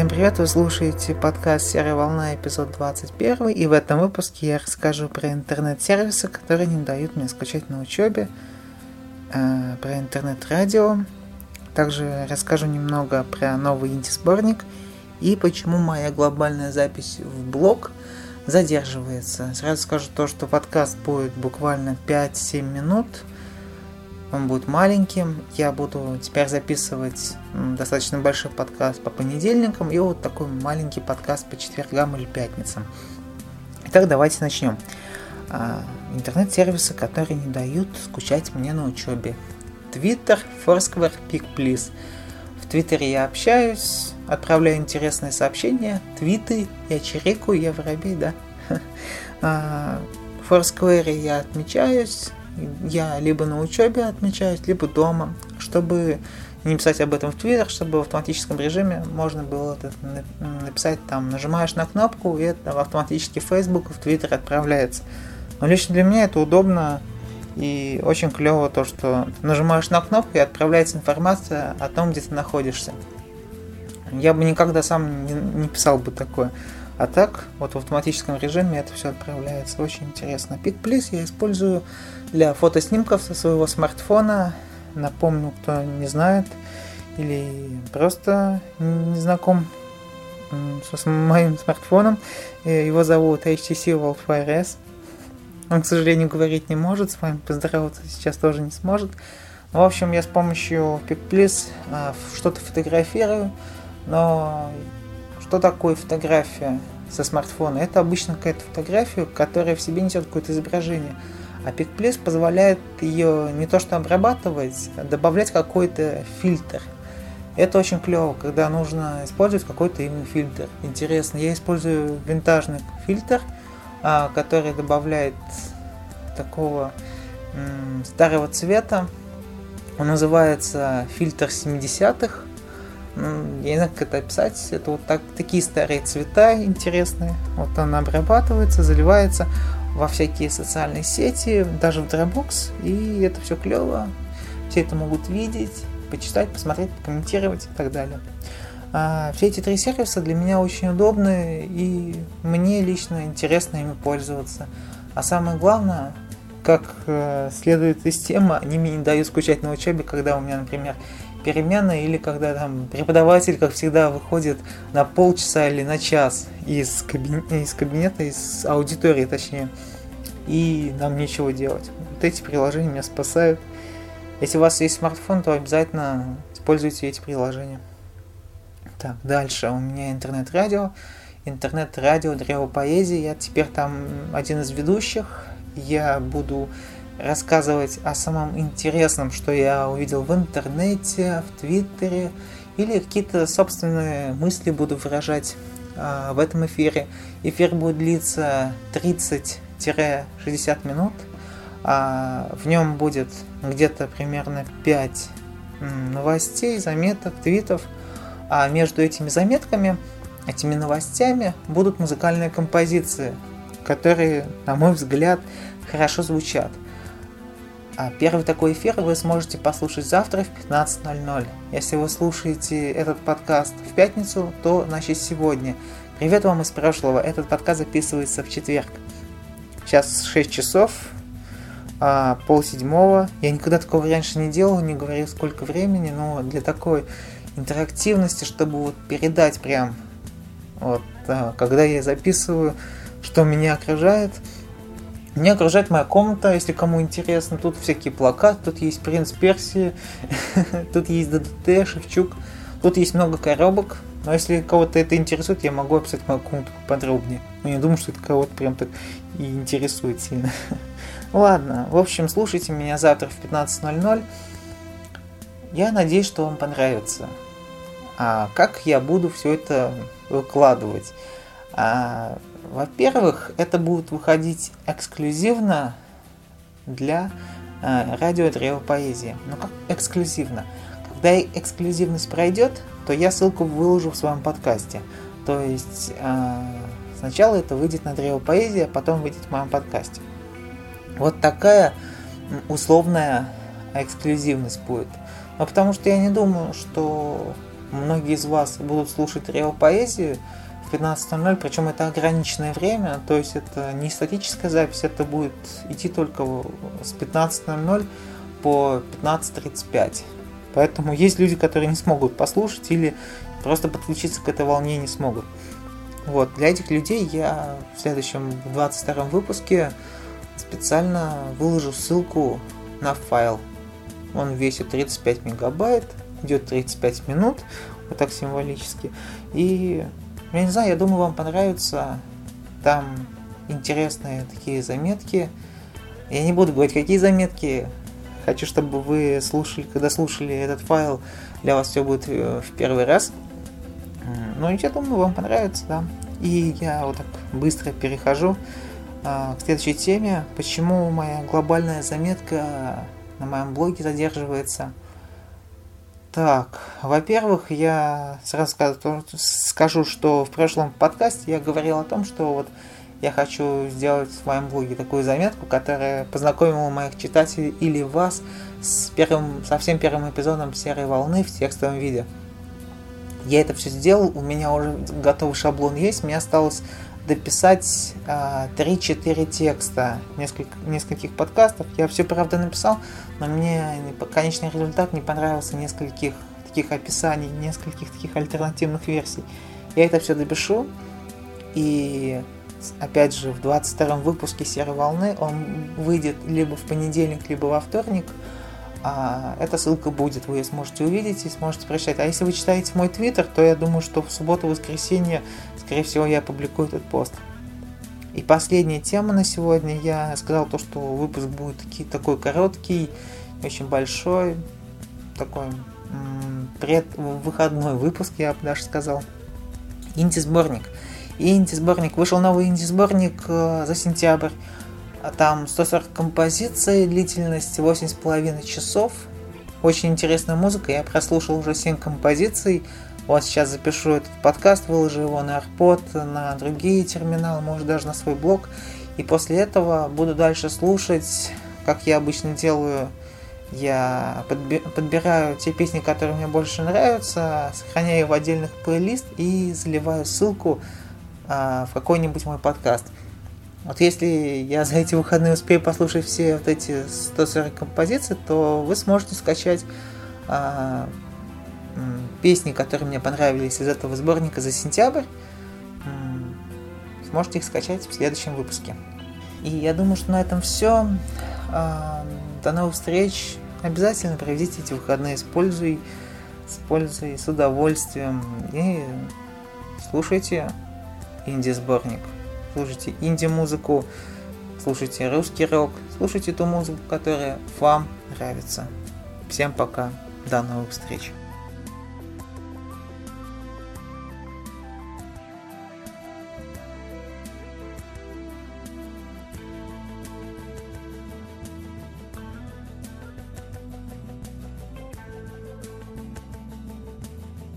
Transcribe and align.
Всем 0.00 0.08
привет, 0.08 0.38
вы 0.38 0.46
слушаете 0.46 1.14
подкаст 1.14 1.66
«Серая 1.66 1.94
волна», 1.94 2.34
эпизод 2.34 2.72
21, 2.72 3.50
и 3.50 3.66
в 3.66 3.72
этом 3.72 4.00
выпуске 4.00 4.46
я 4.46 4.58
расскажу 4.58 5.10
про 5.10 5.30
интернет-сервисы, 5.30 6.26
которые 6.28 6.66
не 6.68 6.82
дают 6.82 7.16
мне 7.16 7.28
скачать 7.28 7.68
на 7.68 7.82
учебе, 7.82 8.30
э, 9.34 9.76
про 9.82 9.98
интернет-радио, 9.98 11.00
также 11.74 12.26
расскажу 12.30 12.64
немного 12.64 13.24
про 13.24 13.58
новый 13.58 13.90
инди-сборник 13.90 14.64
и 15.20 15.36
почему 15.36 15.76
моя 15.76 16.10
глобальная 16.10 16.72
запись 16.72 17.18
в 17.22 17.50
блог 17.50 17.92
задерживается. 18.46 19.52
Сразу 19.52 19.82
скажу 19.82 20.06
то, 20.16 20.26
что 20.26 20.46
подкаст 20.46 20.96
будет 21.04 21.34
буквально 21.34 21.94
5-7 22.06 22.62
минут– 22.62 23.06
он 24.32 24.46
будет 24.46 24.68
маленьким. 24.68 25.42
Я 25.56 25.72
буду 25.72 26.18
теперь 26.22 26.48
записывать 26.48 27.36
достаточно 27.76 28.18
большой 28.18 28.50
подкаст 28.50 29.02
по 29.02 29.10
понедельникам 29.10 29.90
и 29.90 29.98
вот 29.98 30.22
такой 30.22 30.46
маленький 30.46 31.00
подкаст 31.00 31.48
по 31.48 31.56
четвергам 31.56 32.16
или 32.16 32.26
пятницам. 32.26 32.84
Итак, 33.86 34.06
давайте 34.06 34.38
начнем. 34.40 34.76
А, 35.48 35.82
интернет-сервисы, 36.14 36.94
которые 36.94 37.40
не 37.40 37.52
дают 37.52 37.88
скучать 38.04 38.54
мне 38.54 38.72
на 38.72 38.84
учебе. 38.84 39.34
Twitter, 39.92 40.38
Foursquare, 40.64 41.12
PicPlease. 41.28 41.90
В 42.62 42.68
Твиттере 42.68 43.10
я 43.10 43.24
общаюсь, 43.24 44.12
отправляю 44.28 44.76
интересные 44.76 45.32
сообщения, 45.32 46.00
твиты, 46.18 46.68
я 46.88 47.00
чирикаю, 47.00 47.60
я 47.60 47.72
воробей, 47.72 48.14
да. 48.14 48.34
А, 49.42 50.00
в 50.46 50.52
Foursquare 50.52 51.10
я 51.18 51.38
отмечаюсь, 51.38 52.30
я 52.84 53.18
либо 53.20 53.46
на 53.46 53.60
учебе 53.60 54.04
отмечаюсь, 54.04 54.66
либо 54.66 54.86
дома, 54.86 55.34
чтобы 55.58 56.18
не 56.64 56.76
писать 56.76 57.00
об 57.00 57.14
этом 57.14 57.32
в 57.32 57.36
Твиттер, 57.36 57.68
чтобы 57.70 57.98
в 57.98 58.02
автоматическом 58.02 58.58
режиме 58.58 59.02
можно 59.12 59.42
было 59.42 59.78
это 59.80 59.92
написать 60.40 60.98
там, 61.08 61.30
нажимаешь 61.30 61.74
на 61.74 61.86
кнопку, 61.86 62.36
и 62.38 62.42
это 62.42 62.78
автоматически 62.78 63.38
в 63.38 63.44
Facebook 63.44 63.90
в 63.90 63.98
Твиттер 63.98 64.34
отправляется. 64.34 65.02
Но 65.60 65.66
лично 65.66 65.94
для 65.94 66.02
меня 66.02 66.24
это 66.24 66.40
удобно 66.40 67.00
и 67.56 68.00
очень 68.02 68.30
клево 68.30 68.68
то, 68.68 68.84
что 68.84 69.28
нажимаешь 69.42 69.90
на 69.90 70.00
кнопку 70.00 70.30
и 70.34 70.38
отправляется 70.38 70.96
информация 70.96 71.74
о 71.78 71.88
том, 71.88 72.12
где 72.12 72.20
ты 72.20 72.34
находишься. 72.34 72.92
Я 74.12 74.34
бы 74.34 74.44
никогда 74.44 74.82
сам 74.82 75.60
не 75.60 75.68
писал 75.68 75.98
бы 75.98 76.10
такое. 76.10 76.50
А 77.00 77.06
так, 77.06 77.44
вот 77.58 77.72
в 77.72 77.78
автоматическом 77.78 78.36
режиме 78.36 78.80
это 78.80 78.92
все 78.92 79.08
отправляется. 79.08 79.82
Очень 79.82 80.08
интересно. 80.08 80.58
PicPlease 80.62 81.16
я 81.16 81.24
использую 81.24 81.82
для 82.30 82.52
фотоснимков 82.52 83.22
со 83.22 83.32
своего 83.32 83.66
смартфона. 83.66 84.52
Напомню, 84.94 85.54
кто 85.62 85.82
не 85.82 86.06
знает 86.08 86.44
или 87.16 87.70
просто 87.90 88.60
не 88.78 89.18
знаком 89.18 89.66
с 90.50 91.06
моим 91.06 91.56
смартфоном. 91.56 92.18
Э, 92.64 92.86
его 92.86 93.02
зовут 93.02 93.46
HTC 93.46 93.98
Wildfire 93.98 94.50
S. 94.60 94.76
Он, 95.70 95.80
к 95.80 95.86
сожалению, 95.86 96.28
говорить 96.28 96.68
не 96.68 96.76
может, 96.76 97.12
с 97.12 97.22
вами 97.22 97.38
поздороваться 97.46 98.02
сейчас 98.10 98.36
тоже 98.36 98.60
не 98.60 98.72
сможет. 98.72 99.10
Ну, 99.72 99.80
в 99.80 99.84
общем, 99.84 100.12
я 100.12 100.22
с 100.22 100.26
помощью 100.26 101.00
PicPlease 101.08 101.68
а, 101.90 102.12
что-то 102.34 102.60
фотографирую, 102.60 103.52
но 104.06 104.70
что 105.50 105.58
такое 105.58 105.96
фотография 105.96 106.78
со 107.10 107.24
смартфона? 107.24 107.78
Это 107.78 107.98
обычно 107.98 108.36
какая-то 108.36 108.60
фотография, 108.60 109.26
которая 109.26 109.74
в 109.74 109.80
себе 109.80 110.00
несет 110.00 110.26
какое-то 110.26 110.52
изображение. 110.52 111.16
А 111.66 111.72
PicPlease 111.72 112.20
позволяет 112.22 112.78
ее 113.00 113.50
не 113.52 113.66
то 113.66 113.80
что 113.80 113.96
обрабатывать, 113.96 114.90
а 114.96 115.02
добавлять 115.02 115.50
какой-то 115.50 116.24
фильтр. 116.40 116.80
Это 117.56 117.80
очень 117.80 117.98
клево, 117.98 118.34
когда 118.34 118.68
нужно 118.68 119.22
использовать 119.24 119.66
какой-то 119.66 120.04
именно 120.04 120.24
фильтр. 120.24 120.68
Интересно, 120.84 121.38
я 121.38 121.52
использую 121.52 122.20
винтажный 122.24 122.78
фильтр, 123.04 123.40
а, 124.04 124.30
который 124.32 124.72
добавляет 124.72 125.34
такого 126.36 126.92
старого 128.04 128.46
цвета. 128.46 129.08
Он 129.98 130.06
называется 130.06 131.08
фильтр 131.18 131.46
70-х. 131.46 132.42
Ну, 133.16 133.60
я 133.62 133.70
не 133.70 133.76
знаю, 133.76 133.90
как 133.90 134.02
это 134.02 134.18
описать. 134.18 134.68
Это 134.70 134.92
вот 134.92 135.04
так, 135.06 135.20
такие 135.36 135.62
старые 135.62 136.00
цвета 136.00 136.54
интересные. 136.62 137.34
Вот 137.56 137.76
он 137.78 137.94
обрабатывается, 137.94 138.82
заливается 138.82 139.46
во 139.94 140.08
всякие 140.08 140.50
социальные 140.50 141.02
сети, 141.02 141.66
даже 141.80 142.02
в 142.02 142.06
Dropbox. 142.06 142.72
И 142.84 143.22
это 143.22 143.40
все 143.40 143.56
клево. 143.56 144.08
Все 144.70 144.82
это 144.82 144.94
могут 144.94 145.28
видеть, 145.28 145.84
почитать, 146.10 146.48
посмотреть, 146.48 146.90
комментировать 147.04 147.64
и 147.64 147.76
так 147.76 147.90
далее. 147.90 148.20
А, 148.92 149.32
все 149.34 149.46
эти 149.46 149.60
три 149.60 149.76
сервиса 149.76 150.20
для 150.20 150.34
меня 150.34 150.60
очень 150.60 150.88
удобны, 150.88 151.66
и 151.68 152.16
мне 152.42 152.82
лично 152.82 153.24
интересно 153.24 153.78
ими 153.78 153.94
пользоваться. 153.94 154.66
А 155.14 155.22
самое 155.22 155.58
главное, 155.58 156.12
как 156.62 156.82
э, 157.06 157.50
следует 157.52 158.04
из 158.06 158.18
темы, 158.18 158.56
они 158.56 158.78
мне 158.78 158.96
не 158.96 159.04
дают 159.04 159.26
скучать 159.26 159.62
на 159.62 159.70
учебе, 159.70 160.02
когда 160.02 160.36
у 160.36 160.40
меня, 160.40 160.58
например, 160.58 160.96
перемена 161.44 162.04
или 162.04 162.16
когда 162.16 162.54
там 162.54 162.88
преподаватель, 162.90 163.58
как 163.58 163.72
всегда, 163.72 164.10
выходит 164.10 164.58
на 164.92 165.04
полчаса 165.04 165.68
или 165.68 165.82
на 165.82 165.98
час 165.98 166.48
из, 166.66 167.02
кабинета, 167.02 167.56
из 167.56 167.74
кабинета, 167.74 168.22
из 168.22 168.64
аудитории 168.64 169.24
точнее, 169.24 169.68
и 170.46 170.94
нам 170.98 171.16
нечего 171.16 171.52
делать. 171.52 171.90
Вот 172.14 172.24
эти 172.24 172.42
приложения 172.42 172.88
меня 172.88 173.02
спасают. 173.02 173.60
Если 174.40 174.58
у 174.58 174.60
вас 174.60 174.80
есть 174.80 174.96
смартфон, 174.96 175.42
то 175.42 175.52
обязательно 175.52 176.36
используйте 176.52 177.08
эти 177.08 177.20
приложения. 177.20 177.80
Так, 178.98 179.16
дальше 179.22 179.70
у 179.70 179.78
меня 179.78 180.12
интернет-радио. 180.12 180.92
Интернет-радио 181.44 182.34
Древо 182.34 182.66
Поэзии. 182.66 183.18
Я 183.18 183.34
теперь 183.34 183.66
там 183.66 184.06
один 184.32 184.60
из 184.60 184.70
ведущих. 184.70 185.46
Я 185.74 186.20
буду 186.20 186.68
рассказывать 187.24 187.98
о 188.04 188.14
самом 188.14 188.58
интересном, 188.58 189.30
что 189.30 189.52
я 189.52 189.88
увидел 189.88 190.22
в 190.22 190.34
интернете, 190.34 191.42
в 191.48 191.60
Твиттере, 191.60 192.30
или 192.76 192.98
какие-то 192.98 193.46
собственные 193.46 194.32
мысли 194.34 194.70
буду 194.70 194.96
выражать 194.96 195.56
э, 195.96 196.32
в 196.32 196.38
этом 196.38 196.66
эфире. 196.66 197.06
Эфир 197.42 197.74
будет 197.74 197.98
длиться 197.98 198.72
30-60 198.94 199.58
минут. 200.84 201.12
А 201.82 202.54
в 202.62 202.66
нем 202.66 202.96
будет 202.96 203.28
где-то 203.62 204.06
примерно 204.06 204.64
5 204.84 205.28
новостей, 206.12 206.78
заметок, 206.78 207.34
твитов. 207.42 207.82
А 208.48 208.68
между 208.68 209.02
этими 209.02 209.28
заметками, 209.28 209.96
этими 210.46 210.74
новостями 210.74 211.54
будут 211.68 211.98
музыкальные 211.98 212.50
композиции, 212.50 213.34
которые, 213.84 214.46
на 214.66 214.74
мой 214.74 214.92
взгляд, 214.92 215.40
хорошо 215.90 216.22
звучат. 216.22 216.70
А 218.02 218.10
первый 218.18 218.44
такой 218.44 218.72
эфир 218.72 218.98
вы 218.98 219.14
сможете 219.14 219.58
послушать 219.58 220.06
завтра 220.06 220.42
в 220.44 220.70
15.00. 220.70 221.46
Если 221.70 221.96
вы 221.96 222.08
слушаете 222.08 222.90
этот 222.92 223.20
подкаст 223.20 223.74
в 223.74 223.92
пятницу, 223.92 224.54
то 224.62 224.86
значит 224.88 225.18
сегодня. 225.18 225.76
Привет 226.18 226.44
вам 226.44 226.62
из 226.62 226.70
прошлого. 226.70 227.20
Этот 227.20 227.46
подкаст 227.46 227.80
записывается 227.80 228.42
в 228.42 228.48
четверг. 228.48 228.88
Сейчас 229.84 230.24
6 230.24 230.50
часов, 230.50 230.92
а, 232.00 232.38
пол 232.46 232.62
седьмого. 232.62 233.28
Я 233.42 233.50
никогда 233.50 233.76
такого 233.78 234.08
раньше 234.08 234.38
не 234.38 234.50
делал, 234.50 234.80
не 234.80 234.94
говорил 234.94 235.28
сколько 235.28 235.66
времени, 235.66 236.10
но 236.10 236.42
для 236.42 236.62
такой 236.62 237.04
интерактивности, 237.58 238.46
чтобы 238.46 238.78
вот 238.78 238.94
передать 239.10 239.60
прям, 239.60 239.94
вот, 240.76 241.02
а, 241.28 241.52
когда 241.58 241.84
я 241.84 242.02
записываю, 242.02 242.74
что 243.20 243.44
меня 243.44 243.74
окружает– 243.74 244.32
меня 245.34 245.52
окружает 245.52 245.90
моя 245.90 246.04
комната, 246.04 246.52
если 246.52 246.72
кому 246.72 247.00
интересно. 247.00 247.56
Тут 247.56 247.76
всякие 247.76 248.12
плакаты, 248.12 248.58
тут 248.64 248.78
есть 248.78 249.00
принц 249.00 249.32
Персии, 249.32 249.92
тут 250.92 251.08
есть 251.08 251.30
ДДТ, 251.30 251.86
Шевчук, 251.86 252.32
тут 252.82 252.96
есть 252.96 253.14
много 253.14 253.38
коробок. 253.38 253.98
Но 254.24 254.32
если 254.34 254.60
кого-то 254.60 254.98
это 254.98 255.16
интересует, 255.16 255.64
я 255.64 255.72
могу 255.72 255.96
описать 255.96 256.20
мою 256.28 256.40
комнату 256.40 256.70
подробнее. 256.86 257.40
Но 257.62 257.70
не 257.70 257.78
думаю, 257.78 257.96
что 257.96 258.12
это 258.12 258.20
кого-то 258.20 258.54
прям 258.54 258.74
так 258.74 258.88
и 259.38 259.44
интересует 259.44 260.20
сильно. 260.20 260.50
Ладно, 261.32 261.86
в 261.90 261.96
общем, 261.96 262.28
слушайте 262.28 262.72
меня 262.72 262.98
завтра 262.98 263.28
в 263.28 263.44
15.00. 263.44 264.22
Я 265.72 265.92
надеюсь, 265.92 266.26
что 266.26 266.44
вам 266.44 266.56
понравится. 266.56 267.28
А 268.18 268.50
как 268.54 268.82
я 268.84 269.00
буду 269.00 269.30
все 269.30 269.54
это 269.54 269.94
выкладывать? 270.28 271.14
А, 271.72 272.36
во-первых, 272.70 273.52
это 273.56 273.78
будет 273.78 274.10
выходить 274.10 274.72
эксклюзивно 274.86 275.94
для 276.86 277.30
э, 277.82 278.16
радио 278.16 278.50
Древо 278.50 278.80
Поэзии. 278.80 279.36
Но 279.46 279.56
как 279.56 279.70
эксклюзивно? 279.88 280.66
Когда 281.08 281.40
эксклюзивность 281.40 282.30
пройдет, 282.30 282.82
то 283.06 283.12
я 283.12 283.30
ссылку 283.30 283.64
выложу 283.64 284.10
в 284.10 284.16
своем 284.16 284.40
подкасте. 284.40 285.00
То 285.46 285.60
есть 285.60 286.12
э, 286.18 286.62
сначала 287.18 287.56
это 287.56 287.76
выйдет 287.76 288.04
на 288.04 288.14
Древо 288.14 288.38
Поэзии, 288.38 288.82
а 288.82 288.88
потом 288.88 289.22
выйдет 289.22 289.44
в 289.48 289.50
моем 289.50 289.68
подкасте. 289.68 290.20
Вот 291.18 291.40
такая 291.40 291.92
условная 292.68 293.48
эксклюзивность 293.94 294.80
будет. 294.82 295.08
Но 295.58 295.66
потому 295.66 295.92
что 295.92 296.08
я 296.08 296.18
не 296.18 296.30
думаю, 296.30 296.72
что 296.72 297.54
многие 297.92 298.34
из 298.34 298.46
вас 298.46 298.78
будут 298.78 299.10
слушать 299.10 299.48
реал 299.48 299.72
поэзию 299.72 300.36
15.00, 300.92 301.56
причем 301.56 301.88
это 301.88 302.08
ограниченное 302.08 302.72
время, 302.72 303.20
то 303.26 303.36
есть 303.36 303.56
это 303.56 303.92
не 303.92 304.10
статическая 304.10 304.70
запись, 304.70 305.04
это 305.04 305.24
будет 305.24 305.52
идти 305.88 306.08
только 306.08 306.44
с 307.02 307.12
15.00 307.14 308.06
по 308.62 309.02
15.35. 309.22 310.22
Поэтому 310.74 311.12
есть 311.12 311.38
люди, 311.38 311.56
которые 311.56 311.88
не 311.88 311.96
смогут 311.96 312.36
послушать 312.36 312.90
или 312.90 313.14
просто 313.62 313.88
подключиться 313.88 314.40
к 314.40 314.48
этой 314.48 314.64
волне 314.64 314.98
не 314.98 315.06
смогут. 315.06 315.44
Вот, 316.26 316.54
для 316.54 316.68
этих 316.68 316.90
людей 316.90 317.28
я 317.32 317.76
в 317.96 318.00
следующем, 318.00 318.50
в 318.50 318.72
22 318.72 319.24
выпуске 319.24 319.92
специально 320.56 321.34
выложу 321.58 321.92
ссылку 321.92 322.60
на 323.00 323.14
файл. 323.14 323.58
Он 324.34 324.54
весит 324.54 324.90
35 324.90 325.44
мегабайт, 325.44 326.04
идет 326.42 326.66
35 326.66 327.28
минут, 327.28 327.58
вот 328.08 328.18
так 328.18 328.30
символически. 328.32 329.10
И 329.54 330.04
я 330.52 330.64
не 330.64 330.70
знаю, 330.70 330.88
я 330.88 330.96
думаю, 330.96 331.18
вам 331.18 331.34
понравится. 331.34 332.18
Там 332.82 333.04
интересные 333.68 334.44
такие 334.44 334.82
заметки. 334.82 335.48
Я 336.30 336.44
не 336.44 336.52
буду 336.52 336.72
говорить, 336.72 336.92
какие 336.92 337.18
заметки. 337.18 337.86
Хочу, 338.44 338.66
чтобы 338.66 339.00
вы 339.00 339.40
слушали, 339.42 339.86
когда 339.92 340.10
слушали 340.10 340.54
этот 340.54 340.80
файл, 340.80 341.20
для 341.62 341.74
вас 341.74 341.88
все 341.88 342.02
будет 342.02 342.24
э, 342.26 342.62
в 342.66 342.76
первый 342.76 343.04
раз. 343.04 343.32
Ну, 344.58 344.70
я 344.70 344.90
думаю, 344.90 345.16
вам 345.16 345.34
понравится, 345.34 345.84
да. 345.88 346.04
И 346.40 346.74
я 346.80 347.04
вот 347.06 347.16
так 347.16 347.26
быстро 347.52 347.92
перехожу 347.92 348.56
а, 349.24 349.56
к 349.56 349.62
следующей 349.62 349.94
теме. 349.94 350.44
Почему 350.56 351.10
моя 351.10 351.42
глобальная 351.42 352.02
заметка 352.02 353.04
на 353.38 353.46
моем 353.46 353.74
блоге 353.74 354.02
задерживается? 354.02 354.92
Так, 356.32 356.78
во-первых, 357.02 357.72
я 357.72 358.38
сразу 358.44 358.76
скажу, 359.34 360.04
что 360.04 360.44
в 360.44 360.50
прошлом 360.50 360.92
подкасте 360.92 361.50
я 361.50 361.58
говорил 361.58 361.98
о 361.98 362.04
том, 362.04 362.24
что 362.24 362.54
вот 362.54 362.68
я 363.20 363.32
хочу 363.32 363.88
сделать 363.88 364.30
в 364.30 364.44
своем 364.44 364.68
блоге 364.68 364.94
такую 364.94 365.24
заметку, 365.24 365.66
которая 365.66 366.24
познакомила 366.26 366.88
моих 366.88 367.18
читателей 367.18 367.74
или 367.80 368.02
вас 368.02 368.42
с 368.80 369.10
первым, 369.10 369.64
совсем 369.64 369.98
первым 369.98 370.30
эпизодом 370.30 370.72
серой 370.72 371.06
волны 371.06 371.42
в 371.42 371.50
текстовом 371.50 371.98
виде. 371.98 372.24
Я 373.46 373.60
это 373.60 373.74
все 373.74 373.90
сделал, 373.90 374.30
у 374.32 374.40
меня 374.40 374.72
уже 374.72 374.96
готовый 375.22 375.54
шаблон 375.56 375.96
есть, 375.96 376.22
мне 376.22 376.36
осталось 376.36 376.82
дописать 377.30 378.14
а, 378.26 378.68
3-4 378.76 379.46
текста 379.46 380.18
несколько, 380.36 380.76
нескольких 380.86 381.32
подкастов. 381.32 381.86
Я 381.96 382.08
все, 382.08 382.24
правда, 382.24 382.58
написал, 382.58 382.98
но 383.38 383.46
мне 383.46 383.84
конечный 384.34 384.70
результат 384.70 385.12
не 385.12 385.20
понравился 385.20 385.76
нескольких 385.76 386.34
таких 386.66 386.90
описаний, 386.90 387.48
нескольких 387.48 388.10
таких 388.10 388.36
альтернативных 388.36 389.06
версий. 389.06 389.44
Я 389.94 390.06
это 390.06 390.18
все 390.18 390.34
допишу, 390.34 390.88
и 391.74 392.42
опять 392.98 393.34
же 393.34 393.52
в 393.52 393.60
22 393.60 394.16
выпуске 394.16 394.64
«Серой 394.64 394.96
волны» 394.96 395.36
он 395.38 395.90
выйдет 395.96 396.36
либо 396.48 396.74
в 396.74 396.82
понедельник, 396.82 397.48
либо 397.48 397.66
во 397.66 397.80
вторник– 397.80 398.26
а, 399.02 399.56
эта 399.58 399.78
ссылка 399.78 400.10
будет, 400.10 400.46
вы 400.46 400.58
ее 400.58 400.64
сможете 400.64 401.04
увидеть 401.04 401.44
и 401.46 401.48
сможете 401.48 401.86
прочитать. 401.86 402.18
А 402.18 402.26
если 402.26 402.44
вы 402.44 402.52
читаете 402.52 402.92
мой 402.94 403.08
твиттер, 403.08 403.46
то 403.46 403.62
я 403.62 403.74
думаю, 403.74 404.02
что 404.02 404.22
в 404.22 404.30
субботу-воскресенье, 404.30 405.42
скорее 405.78 406.02
всего, 406.02 406.26
я 406.26 406.38
опубликую 406.38 406.88
этот 406.88 407.02
пост. 407.04 407.34
И 408.34 408.42
последняя 408.42 409.00
тема 409.00 409.32
на 409.32 409.44
сегодня. 409.44 409.98
Я 410.00 410.36
сказал 410.36 410.66
то, 410.66 410.78
что 410.78 411.00
выпуск 411.00 411.46
будет 411.46 411.76
такой 412.10 412.38
короткий, 412.38 413.10
очень 413.62 413.86
большой, 413.86 414.56
такой 415.36 415.66
предвыходной 416.80 417.94
выпуск, 417.94 418.32
я 418.38 418.52
бы 418.52 418.58
даже 418.62 418.82
сказал. 418.82 419.22
Инди-сборник. 420.16 420.82
Инди-сборник. 421.38 422.16
Вышел 422.16 422.40
новый 422.40 422.66
инди-сборник 422.66 423.44
э, 423.46 423.84
за 423.86 423.94
сентябрь. 423.94 424.50
Там 425.36 425.66
140 425.66 426.12
композиций, 426.14 427.06
длительность 427.06 427.78
8,5 427.78 428.64
часов. 428.64 429.12
Очень 429.82 430.12
интересная 430.12 430.56
музыка, 430.56 430.92
я 430.92 431.02
прослушал 431.02 431.58
уже 431.58 431.74
7 431.74 431.96
композиций. 431.96 432.82
Вот 433.26 433.44
сейчас 433.44 433.68
запишу 433.68 434.12
этот 434.12 434.30
подкаст, 434.42 434.88
выложу 434.88 435.20
его 435.20 435.42
на 435.42 435.58
AirPod, 435.58 436.24
на 436.24 436.54
другие 436.54 437.04
терминалы, 437.04 437.60
может 437.60 437.86
даже 437.86 438.06
на 438.06 438.14
свой 438.14 438.34
блог. 438.34 438.68
И 439.18 439.22
после 439.22 439.58
этого 439.58 440.08
буду 440.08 440.34
дальше 440.34 440.70
слушать, 440.70 441.52
как 441.84 442.06
я 442.06 442.16
обычно 442.16 442.54
делаю. 442.54 443.08
Я 443.72 444.44
подбираю 444.96 445.56
те 445.56 445.72
песни, 445.72 446.00
которые 446.00 446.34
мне 446.34 446.46
больше 446.46 446.82
нравятся, 446.82 447.70
сохраняю 447.74 448.26
в 448.26 448.32
отдельных 448.32 448.70
плейлист 448.84 449.26
и 449.36 449.72
заливаю 449.74 450.24
ссылку 450.24 450.80
а, 451.46 451.86
в 451.86 451.92
какой-нибудь 451.92 452.46
мой 452.46 452.58
подкаст. 452.58 453.04
Вот 453.84 454.00
если 454.00 454.26
я 454.26 454.84
за 454.84 454.96
эти 454.96 455.14
выходные 455.14 455.54
успею 455.54 455.80
послушать 455.80 456.26
все 456.26 456.58
вот 456.58 456.68
эти 456.68 457.06
140 457.08 457.74
композиций, 457.74 458.36
то 458.46 458.82
вы 458.82 458.94
сможете 458.94 459.34
скачать 459.34 459.84
а, 460.48 461.08
песни, 462.42 462.72
которые 462.72 463.08
мне 463.08 463.20
понравились 463.20 463.80
из 463.80 463.88
этого 463.88 464.16
сборника 464.16 464.60
за 464.60 464.70
сентябрь. 464.70 465.24
Сможете 467.30 467.58
их 467.58 467.64
скачать 467.64 468.06
в 468.06 468.12
следующем 468.12 468.54
выпуске. 468.54 468.96
И 469.62 469.70
я 469.70 469.94
думаю, 469.94 470.16
что 470.16 470.32
на 470.32 470.40
этом 470.40 470.60
все. 470.60 471.08
А, 471.72 472.26
до 472.62 472.72
новых 472.72 472.94
встреч. 472.94 473.56
Обязательно 473.82 474.36
проведите 474.36 474.82
эти 474.82 474.92
выходные 474.92 475.38
с 475.38 475.42
пользой, 475.42 475.98
с 476.68 477.48
удовольствием. 477.48 478.44
И 478.74 479.02
слушайте 480.10 480.70
инди-сборник 481.46 482.20
слушайте 482.72 483.14
инди-музыку, 483.20 484.04
слушайте 484.82 485.30
русский 485.30 485.66
рок, 485.66 485.90
слушайте 486.16 486.52
ту 486.52 486.66
музыку, 486.66 486.98
которая 487.08 487.58
вам 487.78 488.08
нравится. 488.36 488.86
Всем 489.48 489.72
пока, 489.72 490.10
до 490.48 490.62
новых 490.62 490.90
встреч. 490.90 491.32